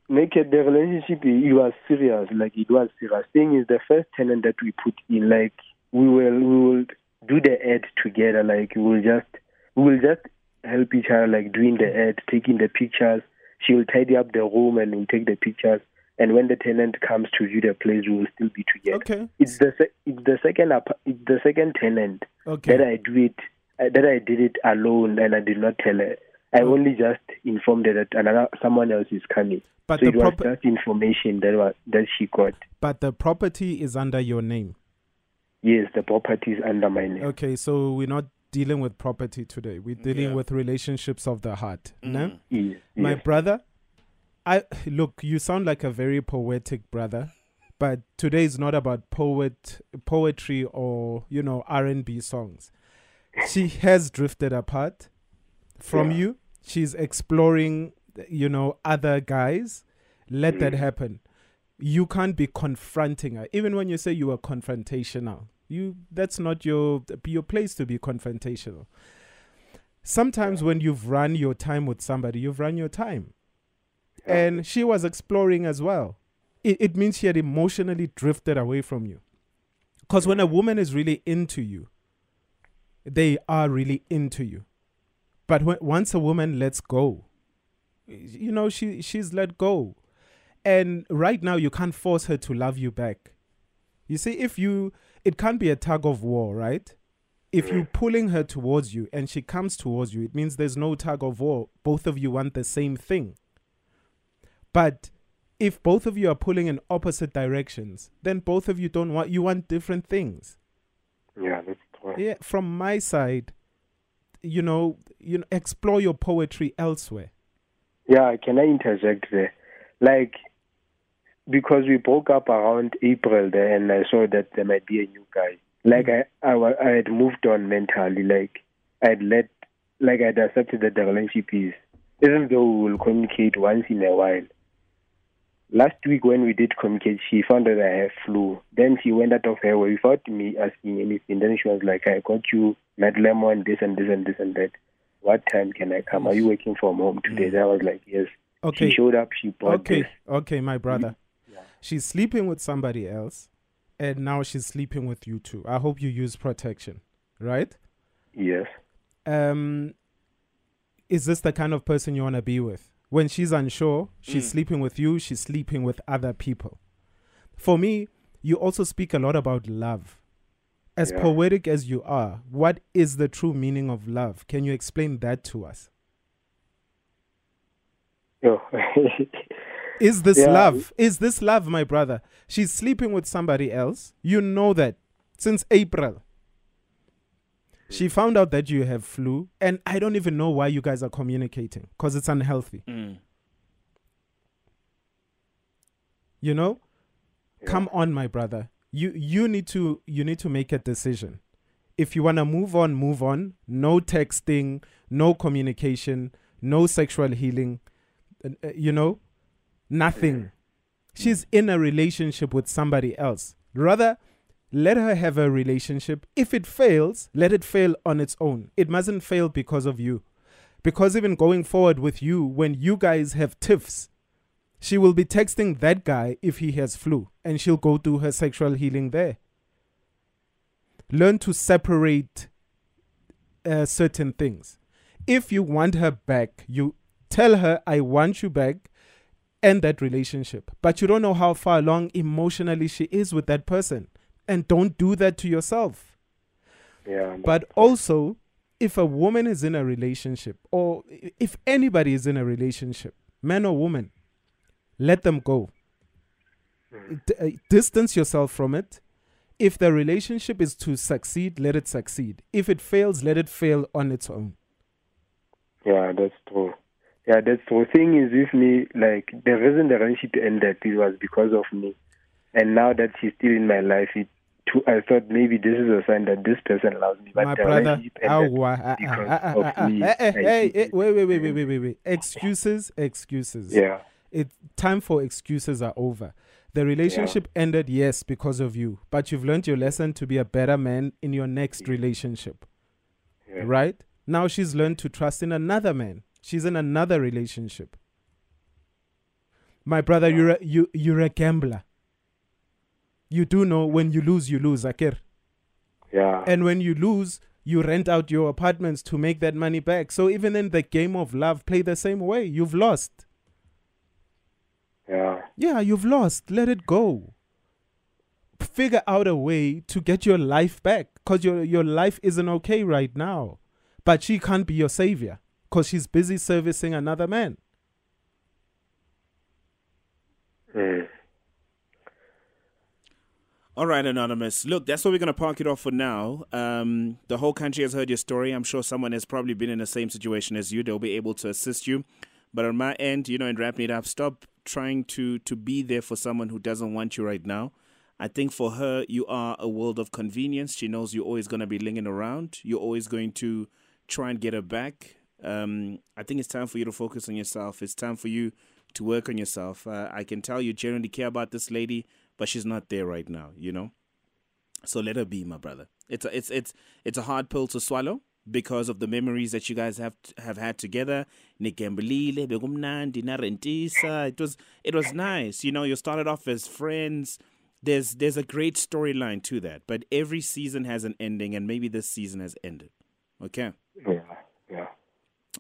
[0.09, 2.29] make it the relationship it was serious.
[2.35, 3.25] Like it was serious.
[3.33, 5.55] Thing is, the first tenant that we put in, like
[5.91, 6.87] we will we
[7.29, 8.43] do the ad together.
[8.43, 9.27] Like we will just
[9.75, 10.27] we will just
[10.65, 13.23] help each other, like doing the ad, taking the pictures.
[13.67, 15.81] She will tidy up the room and we'll take the pictures
[16.19, 18.97] and when the tenant comes to view the place, we will still be together.
[18.97, 19.29] Okay.
[19.39, 20.73] It's the se- it's the second
[21.07, 22.77] it's the second tenant okay.
[22.77, 23.35] that I do it
[23.81, 26.17] uh, that I did it alone and I did not tell her.
[26.55, 26.65] I okay.
[26.65, 29.63] only just informed her that another someone else is coming.
[29.87, 32.55] But so the it was just information that was that she got.
[32.81, 34.77] But the property is under your name.
[35.63, 37.23] Yes, the property is under my name.
[37.23, 39.79] Okay, so we're not dealing with property today.
[39.79, 40.35] We're dealing yeah.
[40.35, 41.93] with relationships of the heart.
[42.03, 42.13] Mm.
[42.13, 42.33] No?
[42.51, 43.23] Yes, My yes.
[43.23, 43.61] brother,
[44.45, 47.33] I look, you sound like a very poetic brother,
[47.79, 52.71] but today is not about poet poetry or you know R and B songs.
[53.49, 55.09] She has drifted apart
[55.79, 56.17] from yeah.
[56.17, 56.37] you.
[56.65, 57.93] She's exploring,
[58.29, 59.85] you know, other guys.
[60.29, 60.61] Let mm.
[60.61, 61.21] that happen.
[61.79, 65.47] You can't be confronting her, even when you say you are confrontational.
[65.73, 68.87] You that's not your your place to be confrontational.
[70.03, 73.35] Sometimes when you've run your time with somebody, you've run your time
[74.27, 76.19] and she was exploring as well.
[76.63, 79.21] It, it means she had emotionally drifted away from you.
[80.01, 81.89] Because when a woman is really into you,
[83.05, 84.65] they are really into you.
[85.47, 87.27] But when, once a woman lets go,
[88.07, 89.97] you know, she, she's let go.
[90.65, 93.33] And right now, you can't force her to love you back.
[94.07, 94.93] You see, if you,
[95.25, 96.95] it can't be a tug of war, right?
[97.53, 97.93] If you're mm.
[97.93, 101.39] pulling her towards you and she comes towards you, it means there's no tug of
[101.41, 101.69] war.
[101.83, 103.37] Both of you want the same thing.
[104.73, 105.11] But
[105.61, 109.29] if both of you are pulling in opposite directions, then both of you don't want
[109.29, 110.59] you want different things.
[111.41, 112.19] Yeah, that's correct.
[112.19, 113.53] Yeah, from my side,
[114.43, 117.33] you know, you know, explore your poetry elsewhere.
[118.09, 119.53] Yeah, can I interject there?
[120.01, 120.35] Like,
[121.53, 125.07] because we broke up around April there, and I saw that there might be a
[125.07, 125.59] new guy.
[125.85, 126.49] Like, mm-hmm.
[126.49, 128.25] I, I, I had moved on mentally.
[128.25, 128.65] Like,
[129.03, 129.49] I'd let,
[130.01, 131.75] like, I'd accepted that the relationship is,
[132.23, 134.43] even though we will communicate once in a while,
[135.71, 138.61] last week when we did communicate, she found that I have flu.
[138.77, 141.41] Then she went out of her way without me asking anything.
[141.41, 144.55] Then she was like, I got you med lemon, this and this and this and
[144.55, 144.71] that.
[145.21, 146.27] What time can I come?
[146.27, 147.51] Are you working from home today?
[147.51, 147.61] Mm.
[147.61, 148.27] I was like, yes.
[148.65, 148.91] Okay.
[148.91, 149.31] She showed up.
[149.41, 150.03] She bought okay.
[150.03, 150.11] this.
[150.29, 151.17] Okay, my brother.
[151.83, 153.51] She's sleeping with somebody else,
[153.99, 155.63] and now she's sleeping with you too.
[155.69, 157.03] I hope you use protection,
[157.39, 157.77] right?
[158.33, 158.67] Yes.
[159.27, 159.93] Um,
[161.11, 162.93] is this the kind of person you want to be with?
[163.13, 164.53] when she's unsure, she's mm.
[164.53, 166.79] sleeping with you, she's sleeping with other people.
[167.59, 168.09] For me,
[168.41, 170.19] you also speak a lot about love.
[170.97, 171.21] As yeah.
[171.21, 174.47] poetic as you are, what is the true meaning of love?
[174.47, 175.91] Can you explain that to us?
[178.47, 178.63] Oh.
[180.01, 180.51] is this yeah.
[180.51, 180.93] love?
[180.99, 182.23] Is this love, my brother?
[182.49, 184.13] She's sleeping with somebody else.
[184.23, 184.97] You know that
[185.39, 186.23] since April.
[187.91, 191.03] She found out that you have flu, and I don't even know why you guys
[191.03, 192.83] are communicating because it's unhealthy.
[192.89, 193.19] Mm.
[196.41, 196.81] You know,
[197.61, 197.69] yeah.
[197.69, 198.71] come on, my brother.
[198.93, 201.41] You you need to you need to make a decision.
[201.99, 203.55] If you wanna move on, move on.
[203.69, 207.81] No texting, no communication, no sexual healing.
[208.43, 209.19] Uh, you know,
[209.93, 210.51] nothing.
[211.15, 213.55] She's in a relationship with somebody else.
[213.75, 214.19] Rather
[214.73, 216.27] let her have a relationship.
[216.35, 218.71] If it fails, let it fail on its own.
[218.77, 220.23] It mustn't fail because of you.
[220.83, 224.09] Because even going forward with you, when you guys have tiffs,
[224.81, 228.33] she will be texting that guy if he has flu, and she'll go do her
[228.33, 229.37] sexual healing there.
[231.13, 232.49] Learn to separate
[233.65, 234.79] uh, certain things.
[235.27, 236.97] If you want her back, you
[237.29, 238.91] tell her, I want you back,
[239.63, 240.71] end that relationship.
[240.83, 244.09] But you don't know how far along emotionally she is with that person
[244.49, 246.17] and don't do that to yourself.
[247.07, 247.37] Yeah.
[247.45, 248.37] But also,
[248.81, 251.05] if a woman is in a relationship, or
[251.39, 254.11] if anybody is in a relationship, man or woman,
[254.99, 255.71] let them go.
[256.93, 257.21] Mm.
[257.27, 259.01] D- uh, distance yourself from it.
[259.59, 262.43] If the relationship is to succeed, let it succeed.
[262.53, 264.55] If it fails, let it fail on its own.
[265.85, 266.75] Yeah, that's true.
[267.27, 271.15] Yeah, that's the Thing is with me, like the reason the relationship ended it was
[271.21, 271.95] because of me.
[272.55, 274.29] And now that she's still in my life, it,
[274.71, 277.33] too, I thought maybe this is a sign that this person loves me.
[277.35, 281.65] But my brother, oh, uh, uh, uh, hey, hey, eh, wait, wait, wait, wait, wait,
[281.65, 281.99] wait, wait.
[282.05, 283.73] Excuses, excuses.
[283.73, 284.01] Yeah.
[284.31, 286.35] It time for excuses are over.
[286.75, 287.63] The relationship yeah.
[287.63, 291.13] ended, yes, because of you, but you've learned your lesson to be a better man
[291.21, 292.65] in your next relationship.
[293.49, 293.63] Yeah.
[293.67, 294.03] Right?
[294.27, 296.23] Now she's learned to trust in another man.
[296.43, 297.97] She's in another relationship.
[299.87, 301.85] My brother, you're a, you you're a gambler
[303.33, 305.17] you do know when you lose, you lose, Akir.
[306.13, 306.45] Yeah.
[306.47, 310.13] And when you lose, you rent out your apartments to make that money back.
[310.13, 312.45] So even in the game of love, play the same way.
[312.45, 313.27] You've lost.
[315.09, 315.41] Yeah.
[315.57, 316.51] Yeah, you've lost.
[316.51, 317.35] Let it go.
[318.61, 322.85] Figure out a way to get your life back because your, your life isn't okay
[322.85, 323.59] right now.
[324.05, 325.39] But she can't be your savior
[325.73, 327.57] because she's busy servicing another man.
[330.77, 331.09] Mm.
[333.75, 334.67] All right, Anonymous.
[334.67, 336.45] Look, that's where we're going to park it off for now.
[336.53, 338.53] Um, the whole country has heard your story.
[338.53, 340.83] I'm sure someone has probably been in the same situation as you.
[340.83, 342.05] They'll be able to assist you.
[342.53, 345.83] But on my end, you know, in wrapping it up, stop trying to, to be
[345.83, 347.73] there for someone who doesn't want you right now.
[348.21, 350.77] I think for her, you are a world of convenience.
[350.77, 352.59] She knows you're always going to be lingering around.
[352.63, 353.69] You're always going to
[354.07, 355.17] try and get her back.
[355.43, 357.83] Um, I think it's time for you to focus on yourself.
[357.83, 358.53] It's time for you
[358.95, 359.87] to work on yourself.
[359.87, 362.07] Uh, I can tell you genuinely care about this lady
[362.43, 363.93] but she's not there right now, you know?
[364.85, 365.87] So let her be, my brother.
[366.09, 366.73] It's a, it's it's
[367.05, 370.59] it's a hard pill to swallow because of the memories that you guys have have
[370.59, 371.27] had together.
[374.27, 375.63] It was it was nice.
[375.63, 377.39] You know, you started off as friends.
[377.81, 381.87] There's there's a great storyline to that, but every season has an ending, and maybe
[381.87, 382.91] this season has ended.
[383.41, 383.73] Okay.
[384.05, 384.22] Yeah.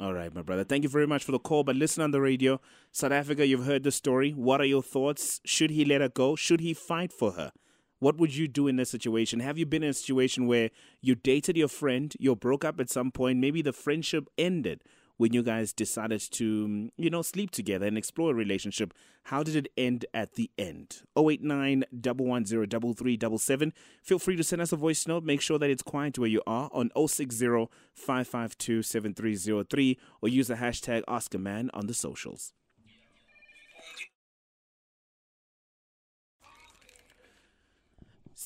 [0.03, 0.65] All right, my brother.
[0.65, 1.63] Thank you very much for the call.
[1.63, 2.61] But listen on the radio.
[2.91, 4.33] South Africa, you've heard the story.
[4.33, 5.41] What are your thoughts?
[5.45, 6.35] Should he let her go?
[6.35, 7.53] Should he fight for her?
[8.01, 9.39] What would you do in this situation?
[9.39, 12.91] Have you been in a situation where you dated your friend, you broke up at
[12.91, 14.83] some point, maybe the friendship ended?
[15.17, 18.93] When you guys decided to, you know, sleep together and explore a relationship.
[19.25, 21.03] How did it end at the end?
[21.17, 23.73] 089 110
[24.03, 25.25] Feel free to send us a voice note.
[25.25, 30.55] Make sure that it's quiet where you are on 060 552 7303 or use the
[30.55, 32.53] hashtag Ask a Man on the socials.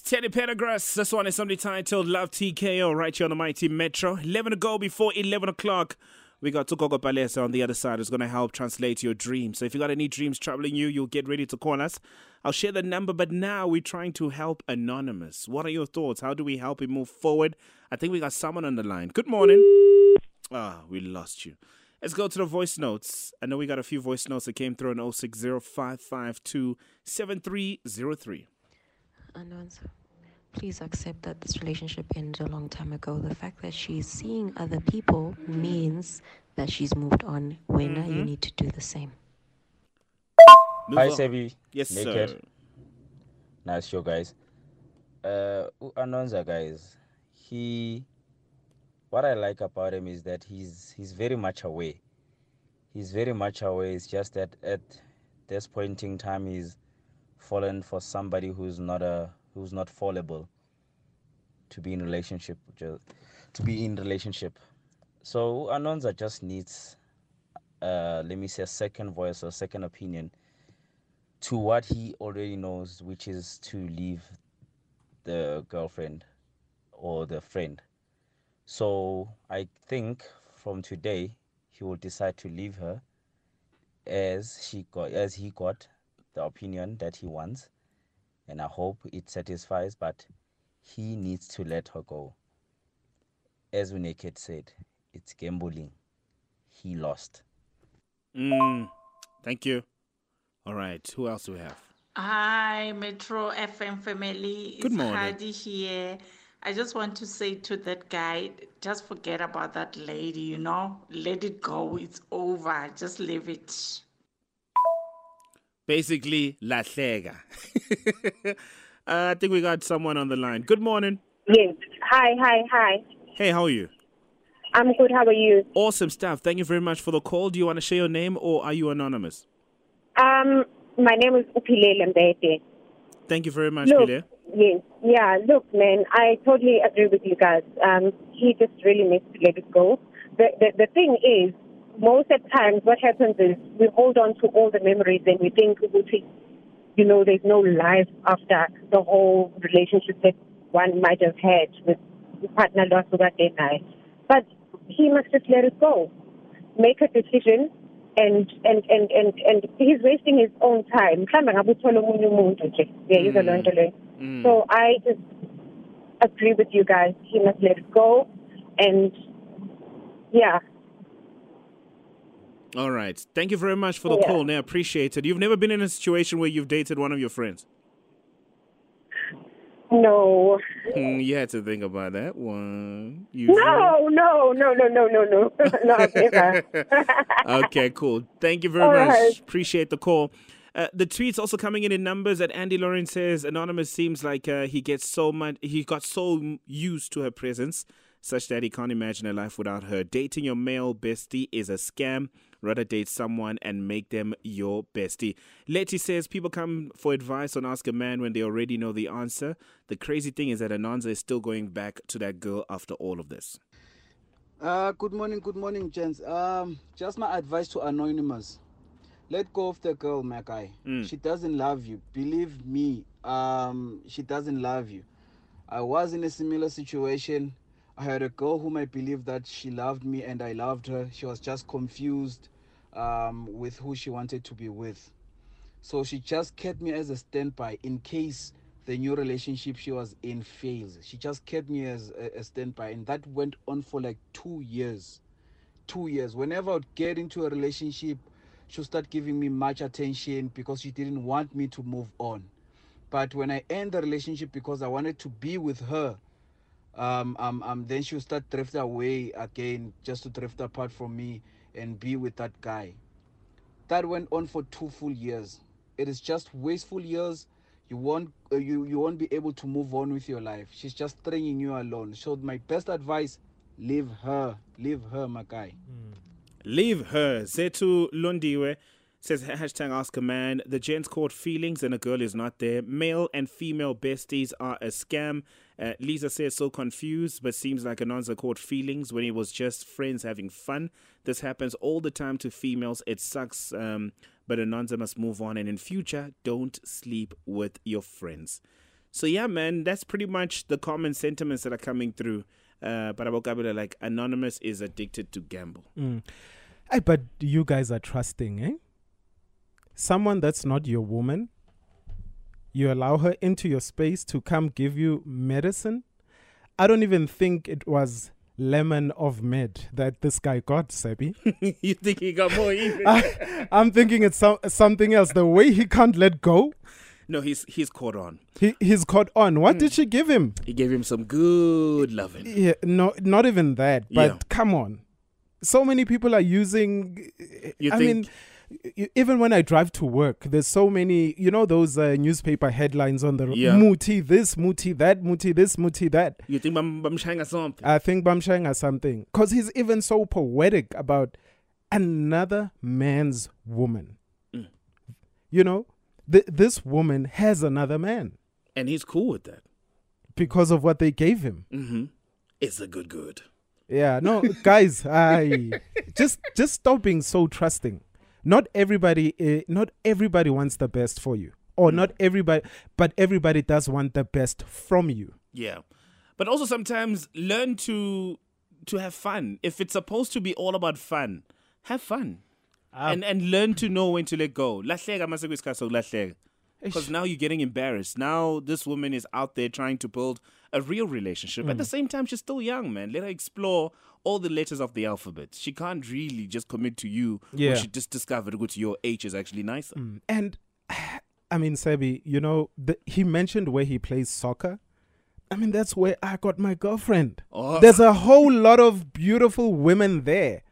[0.05, 0.95] Teddy Pendergrass.
[0.95, 4.17] This one is something titled Love TKO right here on the Mighty Metro.
[4.17, 5.97] 11 to go before 11 o'clock.
[6.43, 9.59] We got Tukoko Palesa on the other side who's going to help translate your dreams.
[9.59, 11.99] So if you got any dreams troubling you, you'll get ready to call us.
[12.45, 15.49] I'll share the number, but now we're trying to help Anonymous.
[15.49, 16.21] What are your thoughts?
[16.21, 17.57] How do we help him move forward?
[17.91, 19.09] I think we got someone on the line.
[19.09, 19.63] Good morning.
[20.53, 21.57] Ah, we lost you.
[22.03, 23.33] Let's go to the voice notes.
[23.43, 28.47] I know we got a few voice notes that came through on 060 552 7303.
[29.35, 29.89] Anonza,
[30.57, 33.19] please accept that this relationship ended a long time ago.
[33.19, 36.23] The fact that she's seeing other people means
[36.57, 37.59] that she's moved on.
[37.67, 38.13] When mm-hmm.
[38.13, 39.13] you need to do the same.
[40.89, 41.55] Move Hi, Sebi.
[41.73, 42.31] Yes, Naked.
[42.31, 42.39] sir.
[43.65, 44.35] Nice show, guys.
[45.23, 45.67] Uh,
[45.97, 46.97] Anonza, guys,
[47.35, 48.05] he.
[49.11, 52.01] What I like about him is that he's he's very much away.
[52.93, 53.95] He's very much away.
[53.95, 54.81] It's just that at
[55.49, 56.77] this point in time, he's
[57.39, 60.49] fallen for somebody who's not a who's not fallible
[61.71, 64.59] to be in relationship to be in relationship.
[65.23, 66.97] So anonza just needs
[67.83, 70.31] uh, let me say a second voice or second opinion
[71.41, 74.23] to what he already knows which is to leave
[75.25, 76.25] the girlfriend
[76.93, 77.83] or the friend.
[78.67, 81.33] So i think from today
[81.71, 83.01] he will decide to leave her
[84.07, 85.89] as she got as he got
[86.35, 87.69] the opinion that he wants,
[88.49, 90.27] and I hope it satisfies, but
[90.83, 92.35] he needs to let her go.
[93.73, 94.73] As Naked said,
[95.13, 95.91] it's gambling.
[96.71, 97.43] He lost.
[98.37, 98.89] Mm,
[99.43, 99.83] thank you.
[100.65, 101.77] All right, who else do we have?
[102.17, 104.79] Hi, Metro FM family.
[104.81, 105.15] Good morning.
[105.15, 106.19] Heidi here.
[106.63, 110.99] I just want to say to that guy, just forget about that lady, you know?
[111.11, 111.97] Let it go.
[111.97, 112.91] It's over.
[112.97, 114.01] Just leave it
[115.87, 117.37] basically lahleka.
[118.47, 118.55] uh,
[119.07, 120.63] I think we got someone on the line.
[120.63, 121.21] Good morning.
[121.49, 121.75] Yes.
[122.11, 123.05] Hi, hi, hi.
[123.37, 123.89] Hey, how are you?
[124.75, 125.11] I'm good.
[125.11, 125.65] How are you?
[125.75, 126.41] Awesome stuff.
[126.41, 127.51] Thank you very much for the call.
[127.51, 129.47] Do you want to share your name or are you anonymous?
[130.17, 130.65] Um,
[130.99, 132.61] my name is Upile Lembete.
[133.29, 134.23] Thank you very much, look, Pile.
[134.55, 134.81] Yes.
[135.03, 137.63] Yeah, look, man, I totally agree with you guys.
[137.85, 139.99] Um, he just really needs to let it go.
[140.39, 141.55] The, the, the thing is,
[141.99, 145.39] most of the times what happens is we hold on to all the memories and
[145.41, 145.79] we think,
[146.97, 150.35] you know, there's no life after the whole relationship that
[150.71, 151.99] one might have had with
[152.43, 153.85] the partner lost that night.
[154.29, 154.45] But
[154.89, 156.11] he must just let it go.
[156.79, 157.71] Make a decision
[158.17, 161.27] and and and and and he's wasting his own time.
[164.21, 164.43] Mm.
[164.43, 165.21] So I just
[166.23, 167.15] agree with you guys.
[167.23, 168.27] He must let it go
[168.79, 169.13] and
[170.33, 170.59] yeah,
[172.77, 173.19] all right.
[173.35, 174.27] Thank you very much for the yeah.
[174.27, 174.51] call.
[174.51, 175.25] I appreciate it.
[175.25, 177.67] You've never been in a situation where you've dated one of your friends?
[179.91, 180.59] No.
[180.97, 183.27] Mm, you had to think about that one.
[183.33, 183.57] Usually.
[183.57, 185.53] No, no, no, no, no, no,
[185.85, 186.63] no.
[187.65, 188.25] Okay, cool.
[188.41, 189.09] Thank you very All much.
[189.09, 189.39] Right.
[189.39, 190.33] Appreciate the call.
[190.75, 192.39] Uh, the tweets also coming in in numbers.
[192.39, 195.57] That Andy Lawrence says anonymous seems like uh, he gets so much.
[195.63, 197.87] He got so used to her presence,
[198.21, 200.03] such that he can't imagine a life without her.
[200.05, 202.29] Dating your male bestie is a scam.
[202.63, 205.35] Rather date someone and make them your bestie.
[205.69, 209.09] Letty says people come for advice on Ask a Man when they already know the
[209.09, 209.57] answer.
[209.89, 213.21] The crazy thing is that Anonza is still going back to that girl after all
[213.21, 213.59] of this.
[214.61, 216.23] Uh, good morning, good morning, gents.
[216.23, 218.59] Um, just my advice to Anonymous.
[219.29, 220.71] Let go of the girl, my guy.
[220.87, 221.07] Mm.
[221.09, 222.01] She doesn't love you.
[222.13, 225.03] Believe me, um, she doesn't love you.
[225.69, 227.53] I was in a similar situation
[227.99, 231.09] I had a girl whom I believed that she loved me and I loved her.
[231.13, 232.49] She was just confused
[232.93, 235.11] um, with who she wanted to be with.
[235.81, 238.53] So she just kept me as a standby in case
[238.85, 240.99] the new relationship she was in fails.
[241.03, 244.63] She just kept me as a, a standby, and that went on for like two
[244.69, 245.21] years.
[245.87, 246.37] Two years.
[246.37, 248.19] Whenever I'd get into a relationship,
[248.69, 252.45] she'll start giving me much attention because she didn't want me to move on.
[253.11, 256.17] But when I end the relationship because I wanted to be with her,
[256.97, 261.43] um, um, um, then she'll start drift away again just to drift apart from me
[261.75, 262.95] and be with that guy.
[263.89, 265.61] That went on for two full years.
[265.99, 267.47] It is just wasteful years.
[267.89, 270.69] You won't uh, you you won't be able to move on with your life.
[270.71, 272.15] She's just stringing you alone.
[272.15, 273.39] So my best advice:
[273.79, 275.75] leave her, leave her, my guy.
[275.91, 276.15] Mm.
[276.65, 277.43] Leave her.
[277.45, 278.75] Zetu Lundiwe
[279.21, 280.63] says hashtag ask a man.
[280.67, 282.83] The gents caught feelings and a girl is not there.
[282.83, 285.43] Male and female besties are a scam.
[285.79, 289.87] Uh, Lisa says so confused, but seems like Anonza caught feelings when it was just
[289.87, 290.91] friends having fun.
[291.25, 293.03] This happens all the time to females.
[293.07, 294.13] It sucks, um,
[294.47, 295.57] but Anonza must move on.
[295.57, 298.63] And in future, don't sleep with your friends.
[299.11, 302.45] So yeah, man, that's pretty much the common sentiments that are coming through.
[302.83, 305.85] Uh, but about like anonymous is addicted to gamble.
[305.99, 306.23] Mm.
[306.91, 308.75] Hey, but you guys are trusting, eh?
[309.95, 311.49] Someone that's not your woman,
[312.77, 316.05] you allow her into your space to come give you medicine.
[316.79, 321.35] I don't even think it was lemon of med that this guy got, Sebi.
[321.81, 323.07] you think he got more even?
[323.07, 325.33] I, am thinking it's so, something else.
[325.33, 326.75] The way he can't let go.
[327.29, 328.41] No, he's he's caught on.
[328.61, 329.59] He he's caught on.
[329.61, 329.79] What mm.
[329.81, 330.55] did she give him?
[330.65, 332.45] He gave him some good loving.
[332.47, 334.05] Yeah, no, not even that.
[334.13, 334.39] But yeah.
[334.51, 335.01] come on,
[335.63, 337.33] so many people are using.
[337.79, 338.01] You I think?
[338.01, 338.29] mean,
[339.15, 343.23] even when I drive to work, there's so many, you know, those uh, newspaper headlines
[343.23, 343.77] on the yeah.
[343.77, 346.41] muti this, muti that, muti this, muti that.
[346.47, 347.87] You think Bam Bamshanga something?
[347.87, 349.27] I think Bamshanga something.
[349.33, 351.37] Because he's even so poetic about
[351.93, 354.17] another man's woman.
[354.55, 354.69] Mm.
[355.51, 355.87] You know,
[356.31, 358.33] th- this woman has another man.
[358.75, 359.63] And he's cool with that.
[360.35, 361.67] Because of what they gave him.
[361.73, 362.05] Mm-hmm.
[362.61, 363.43] It's a good good.
[363.89, 365.71] Yeah, no, guys, I
[366.17, 368.01] just just stop being so trusting.
[368.47, 371.95] Not everybody, uh, not everybody wants the best for you, or mm.
[371.95, 372.63] not everybody,
[372.97, 375.35] but everybody does want the best from you.
[375.53, 375.79] Yeah,
[376.37, 378.39] but also sometimes learn to
[378.87, 379.59] to have fun.
[379.65, 381.43] If it's supposed to be all about fun,
[381.83, 382.39] have fun.
[382.93, 384.77] Um, and and learn to know when to let go.
[386.81, 388.17] Because now you're getting embarrassed.
[388.17, 390.41] Now this woman is out there trying to build
[390.77, 391.67] a real relationship.
[391.67, 391.71] Mm.
[391.71, 393.11] At the same time, she's still young, man.
[393.11, 393.93] Let her explore
[394.25, 395.51] all the letters of the alphabet.
[395.53, 397.71] She can't really just commit to you yeah.
[397.71, 399.95] when she just discovered that your H is actually nicer.
[399.95, 400.21] Mm.
[400.29, 400.59] And
[401.51, 404.79] I mean, Sebi, you know, the, he mentioned where he plays soccer.
[405.51, 407.43] I mean, that's where I got my girlfriend.
[407.53, 407.79] Oh.
[407.79, 410.63] There's a whole lot of beautiful women there.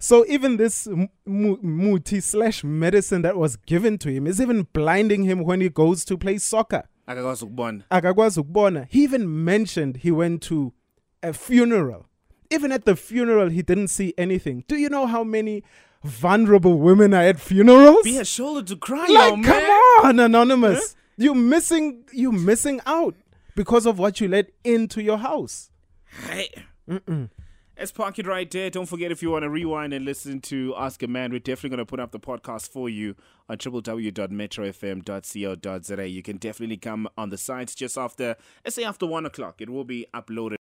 [0.00, 0.88] So even this
[1.24, 6.04] muti slash medicine that was given to him is even blinding him when he goes
[6.06, 6.88] to play soccer.
[8.90, 10.72] He even mentioned he went to
[11.22, 12.06] a funeral.
[12.50, 14.64] Even at the funeral, he didn't see anything.
[14.66, 15.62] Do you know how many
[16.02, 18.02] vulnerable women are at funerals?
[18.02, 20.78] Be a shoulder to cry like, on, come on, anonymous.
[20.78, 20.96] Huh?
[21.16, 23.14] You missing you're missing out
[23.54, 25.70] because of what you let into your house.
[26.26, 26.48] Hey.
[26.88, 27.28] Mm-mm.
[27.88, 28.68] Park it right there.
[28.68, 31.70] Don't forget if you want to rewind and listen to Ask a Man, we're definitely
[31.70, 33.16] going to put up the podcast for you
[33.48, 36.08] on www.metrofm.co.za.
[36.08, 39.62] You can definitely come on the site just after, let's say after one o'clock.
[39.62, 40.56] It will be uploaded.